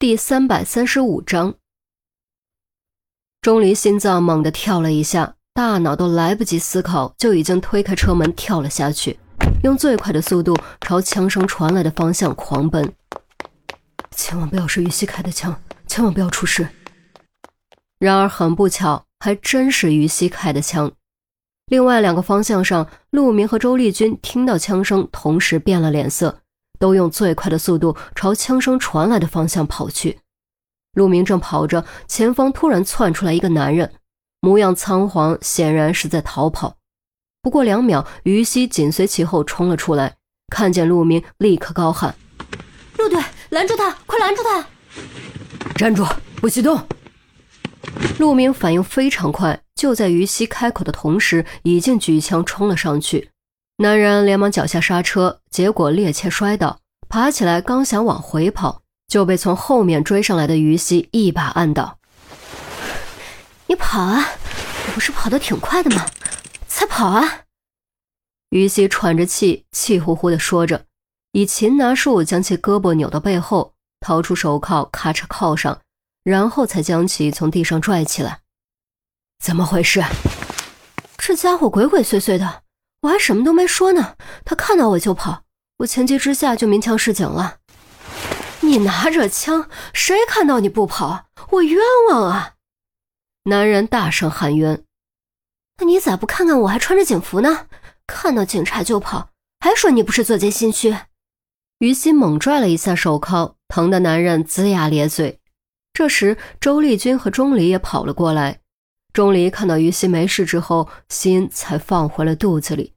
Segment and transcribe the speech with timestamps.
[0.00, 1.56] 第三百三十五章，
[3.40, 9.18] 钟离心脏猛地跳了一下，大脑都来不及思考，就已经推开车门跳了下去，
[9.64, 12.94] 用最快的速度朝枪声传来的方向狂奔。
[14.12, 16.68] 千万不要是于西开的枪，千万不要出事。
[17.98, 20.92] 然而很不巧，还真是于西开的枪。
[21.66, 26.42] 另外两个方向上，陆明和周丽君听到枪声，同时变了脸色。
[26.78, 30.20] 都用最快的速度朝枪声传来的方向跑去。
[30.94, 33.92] 陆明正跑着，前方突然窜出来一个男人，
[34.40, 36.76] 模样仓皇，显然是在逃跑。
[37.40, 40.16] 不过两秒，于西紧随其后冲了出来，
[40.52, 42.14] 看见陆明，立刻高喊
[42.98, 43.96] ：“陆队，拦住他！
[44.06, 44.66] 快拦住他！”
[45.76, 46.04] 站住，
[46.36, 46.84] 不许动！
[48.18, 53.30] 陆明反应非常快，就在于西开口的同时，已经举枪冲了上去。
[53.80, 61.96] 男人连忙脚下刹车，结果趔趄摔倒，爬起来刚想往回跑，就被从后面追上来的于西一把按倒。
[63.68, 64.30] 你跑啊！
[64.88, 66.04] 我不是跑得挺快的吗？
[66.66, 67.42] 才跑啊！
[68.50, 70.86] 于西喘着气，气呼呼地说着，
[71.30, 75.80] 以擒拿术将其胳膊扭到背后，掏出手铐，咔嚓铐上，
[76.24, 78.40] 然后才将其从地上拽起来。
[79.38, 80.02] 怎么回事？
[81.16, 82.62] 这家伙鬼鬼祟祟的。
[83.02, 85.44] 我还什么都没说呢，他看到我就跑，
[85.78, 87.58] 我情急之下就鸣枪示警了。
[88.60, 91.26] 你拿着枪，谁看到你不跑？
[91.50, 91.78] 我冤
[92.10, 92.54] 枉啊！
[93.44, 94.82] 男人大声喊冤。
[95.78, 97.66] 那你咋不看看我还穿着警服呢？
[98.06, 100.96] 看到警察就跑，还说你不是做贼心虚？
[101.78, 105.38] 于心猛拽了一下手铐，疼的男人龇牙咧嘴。
[105.92, 108.60] 这时，周丽君和钟离也跑了过来。
[109.12, 112.94] 钟离看到于西没事之后，心才放回了肚子里，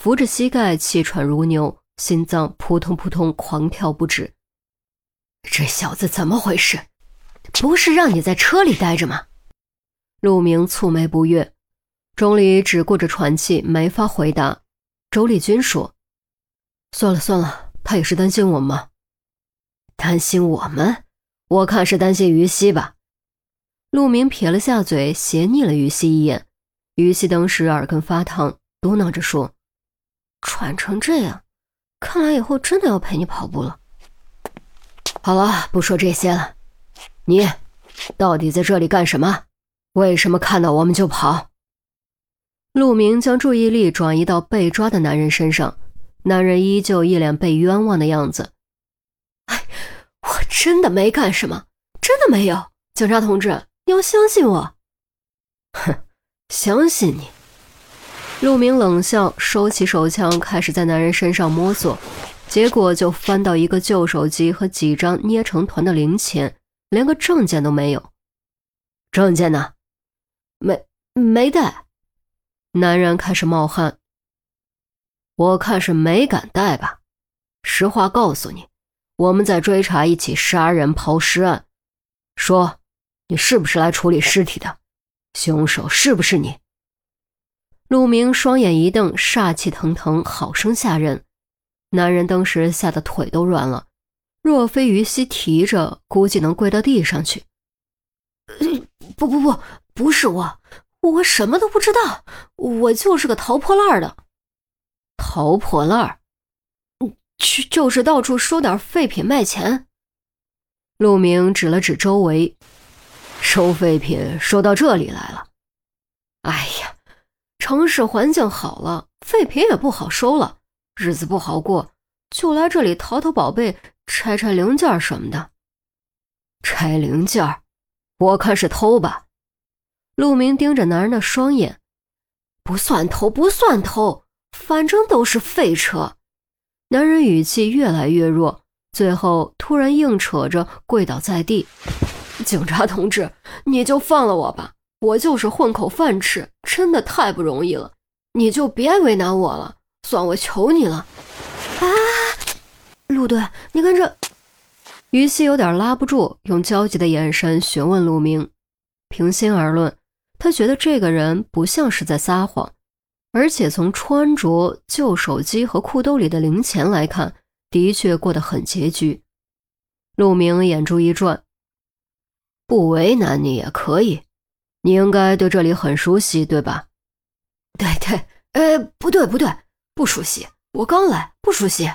[0.00, 4.34] 扶着膝盖，气喘如牛，心脏扑通扑通狂跳不止。
[5.42, 6.78] 这小子怎么回事？
[7.52, 9.26] 不是让你在车里待着吗？
[10.20, 11.52] 陆明蹙眉不悦，
[12.14, 14.60] 钟离只顾着喘气，没法回答。
[15.10, 15.94] 周丽君说
[16.96, 18.88] ：“算了算了，他也是担心我们嘛。
[19.96, 21.04] 担心我们？
[21.48, 22.94] 我看是担心于西吧。”
[23.92, 26.46] 陆明撇了下嘴，斜睨了于西一眼。
[26.94, 29.52] 于西当时耳根发烫，嘟囔着说
[30.40, 31.42] ：“喘成这样，
[32.00, 33.78] 看来以后真的要陪你跑步了。”
[35.20, 36.54] 好了，不说这些了。
[37.26, 37.46] 你
[38.16, 39.44] 到底在这里干什么？
[39.92, 41.50] 为什么看到我们就跑？
[42.72, 45.76] 陆明将注意力转移到被抓的男人身上，
[46.22, 48.52] 男人依旧一脸被冤枉的样子。
[49.46, 49.66] 哎，
[50.22, 51.66] 我真的没干什么，
[52.00, 53.62] 真的没有，警察同志。
[53.84, 54.74] 你要相信我，
[55.74, 56.04] 哼，
[56.48, 57.28] 相信你。
[58.40, 61.98] 陆明冷笑，收起手枪，开始在男人身上摸索，
[62.48, 66.56] 结果就翻到一个旧手机和几张捏成团的零钱，
[66.90, 68.12] 连个证件都没有。
[69.10, 69.74] 证件呢？
[70.58, 71.86] 没没带。
[72.72, 73.98] 男人开始冒汗。
[75.36, 77.00] 我看是没敢带吧。
[77.64, 78.68] 实话告诉你，
[79.16, 81.66] 我们在追查一起杀人抛尸案。
[82.36, 82.78] 说。
[83.32, 84.76] 你是不是来处理尸体的？
[85.32, 86.58] 凶手是不是你？
[87.88, 91.24] 陆明双眼一瞪，煞气腾腾，好生吓人。
[91.92, 93.86] 男人当时吓得腿都软了，
[94.42, 97.44] 若非于西提着，估计能跪到地上去。
[99.16, 99.58] 不不不，
[99.94, 100.60] 不是我，
[101.00, 102.26] 我什么都不知道，
[102.56, 104.14] 我就是个淘破烂的。
[105.16, 106.18] 淘破烂？
[107.38, 109.86] 去就是到处收点废品卖钱。
[110.98, 112.58] 陆明指了指周围。
[113.44, 115.48] 收废品收到这里来了，
[116.42, 116.96] 哎呀，
[117.58, 120.58] 城市环境好了，废品也不好收了，
[120.94, 121.90] 日子不好过，
[122.30, 123.76] 就来这里淘淘宝贝，
[124.06, 125.50] 拆拆零件什么的。
[126.62, 127.60] 拆零件，
[128.18, 129.26] 我看是偷吧？
[130.14, 131.80] 陆明盯着男人的双眼，
[132.62, 134.24] 不算偷，不算偷，
[134.56, 136.16] 反正都是废车。
[136.88, 141.66] 男人语气越来越弱，最后突然硬扯着跪倒在地。
[142.42, 143.30] 警察同志，
[143.64, 147.92] 你就放了我吧，我就是混口饭吃，真的太不容易了，
[148.34, 151.06] 你就别为难我了，算我求你了。
[151.80, 151.86] 啊，
[153.08, 153.42] 陆队，
[153.72, 154.16] 你看这，
[155.10, 158.50] 于西有点拉不住，用焦急的眼神询问陆明。
[159.08, 159.94] 平心而论，
[160.38, 162.72] 他觉得这个人不像是在撒谎，
[163.32, 167.34] 而且从穿着、旧手机和裤兜里的零钱来看，
[167.70, 169.22] 的确过得很拮据。
[170.16, 171.42] 陆明眼珠一转。
[172.72, 174.22] 不为难你也可以，
[174.80, 176.86] 你应该对这里很熟悉，对吧？
[177.78, 179.54] 对对，呃，不对不对，
[179.94, 181.92] 不熟悉，我刚来，不熟悉。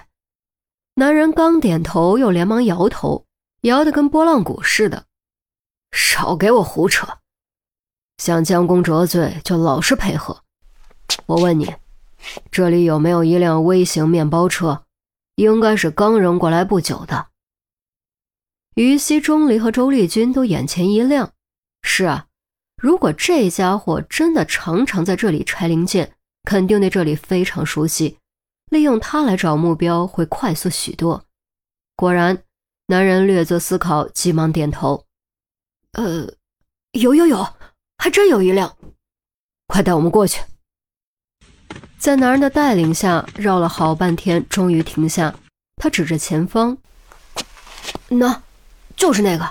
[0.93, 3.25] 男人刚点头，又连忙摇头，
[3.61, 5.05] 摇得跟拨浪鼓似的。
[5.91, 7.07] 少给我胡扯！
[8.19, 10.43] 想将功折罪，就老实配合。
[11.25, 11.73] 我问你，
[12.51, 14.83] 这里有没有一辆微型面包车？
[15.37, 17.26] 应该是刚扔过来不久的。
[18.77, 21.31] 于西、钟离和周丽君都眼前一亮。
[21.81, 22.27] 是啊，
[22.79, 26.13] 如果这家伙真的常常在这里拆零件，
[26.43, 28.19] 肯定对这里非常熟悉。
[28.69, 31.25] 利用他来找目标会快速许多。
[31.95, 32.43] 果然，
[32.85, 35.05] 男人略作思考，急忙点头。
[35.93, 36.31] 呃，
[36.91, 37.47] 有有有，
[37.97, 38.77] 还真有一辆，
[39.65, 40.43] 快带我们过去。
[41.97, 45.33] 在男人的带领下，绕了好半天，终于停下。
[45.77, 46.77] 他指着前方，
[48.09, 48.43] 那，
[48.97, 49.47] 就是那个。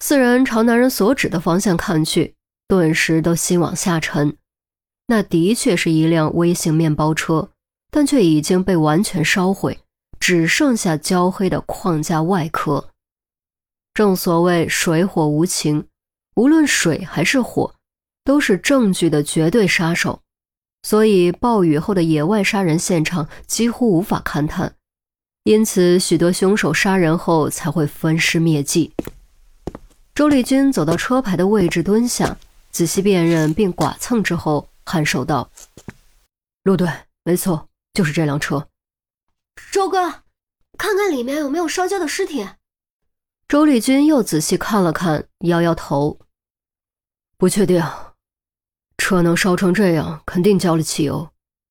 [0.00, 2.34] 四人朝男人所指的方向看去，
[2.66, 4.36] 顿时都心往下沉。
[5.06, 7.50] 那的确是一辆微型面包车，
[7.90, 9.78] 但却已经被完全烧毁，
[10.18, 12.88] 只剩下焦黑的框架外壳。
[13.94, 15.86] 正所谓水火无情，
[16.34, 17.74] 无论水还是火，
[18.24, 20.20] 都是证据的绝对杀手。
[20.82, 24.74] 所以暴雨后的野外杀人现场几乎无法勘探，
[25.44, 28.92] 因此许多凶手杀人后才会分尸灭迹。
[30.14, 32.36] 周丽君走到车牌的位置，蹲下，
[32.70, 35.50] 仔细辨认并剐蹭之后，颔首道
[36.62, 36.88] ：“陆队，
[37.24, 38.68] 没错，就是这辆车。”
[39.72, 40.22] 周哥，
[40.78, 42.48] 看看里面有没有烧焦的尸体。
[43.48, 46.20] 周丽君又仔细看了看，摇摇头，
[47.36, 47.82] 不确定。
[48.96, 51.28] 车能烧成这样，肯定浇了汽油，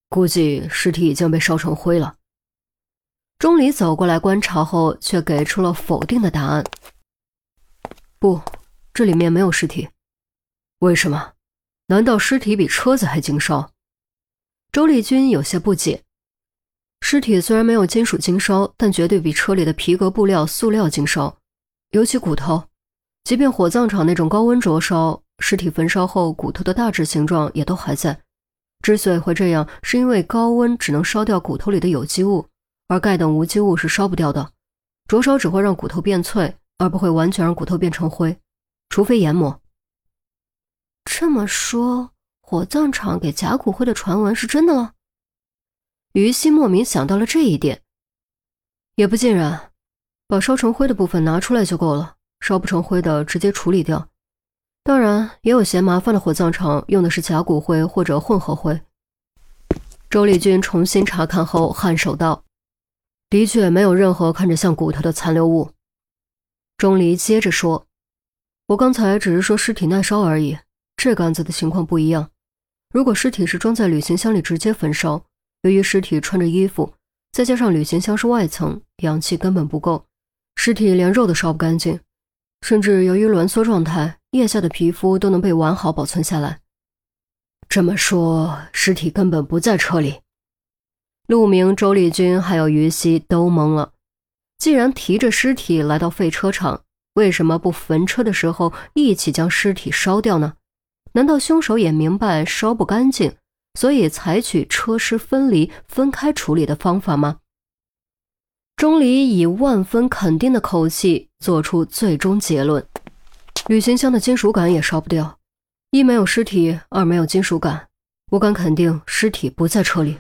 [0.10, 2.18] 估计尸体已经被烧成灰了。
[3.42, 6.64] 钟离走过来观察后，却给出了否定的答案
[8.20, 8.40] ：“不，
[8.94, 9.90] 这里面没有尸体。
[10.82, 11.34] 为什么？
[11.88, 13.72] 难道尸体比车子还经烧？”
[14.72, 16.04] 周丽君有些不解
[17.02, 21.36] ：“尸体虽然没有金属经烧，但绝对比车里的皮革、布料、塑料经烧。”
[21.98, 22.64] 尤其骨头，
[23.24, 28.22] 即便火葬场那种高温灼烧，尸体焚烧后骨头的大致形状也都还在。
[28.84, 32.46] 之所以会这样，是因为高温只能烧掉骨头里的有机物，
[32.92, 34.52] 而钙等无机物是烧不掉的。
[35.08, 38.38] 灼烧只会让骨头变脆，而不会完全让骨头变成灰，
[38.90, 39.62] 除非研磨。
[41.06, 42.12] 这么说，
[42.42, 44.96] 火葬场给假骨灰的传闻是真的了？
[46.12, 47.82] 于西莫名想到了这一点，
[48.96, 49.72] 也不尽然。
[50.28, 54.10] 把烧成灰的部分拿出来就够了，烧不成灰的直接处理掉。
[54.84, 58.82] 当然，也有嫌麻烦的火葬场用的是假骨灰或者混合灰。
[60.10, 62.44] 周丽君重新查看后，颔首道
[63.32, 65.72] ：“的确没有任何看着像骨头的残留物。”
[66.78, 67.88] 钟离接着说
[68.68, 70.58] ：“我刚才只是说尸体耐烧而已，
[70.98, 72.30] 这个案子的情况不一样。
[72.94, 75.24] 如果尸体是装在旅行箱里直接焚烧，
[75.62, 76.94] 由于尸体穿着衣服，
[77.32, 80.06] 再加上旅行箱是外层，氧气根本不够。”
[80.58, 82.00] 尸体连肉都烧不干净，
[82.62, 86.60] 甚至由于挛缩状态，腋下的皮肤都能被完好保存下来。
[87.70, 90.22] 这么说，尸体根本不在车里。
[91.32, 93.94] 陆明、周丽君还有于西都懵了。
[94.58, 96.82] 既然提着尸体来到废车场，
[97.14, 100.56] 为什么不焚车的时候一起将尸体烧掉呢？
[101.14, 103.34] 难道凶手也明白烧不干净，
[103.80, 107.38] 所以采取车尸分离、分开处理的方法吗？
[108.76, 112.86] 钟离以万分肯定的口气做出最终结论：
[113.68, 115.38] 旅行箱的金属杆也烧不掉，
[115.92, 117.88] 一没有尸体，二没有金属杆，
[118.32, 120.18] 我敢肯定尸体不在车里。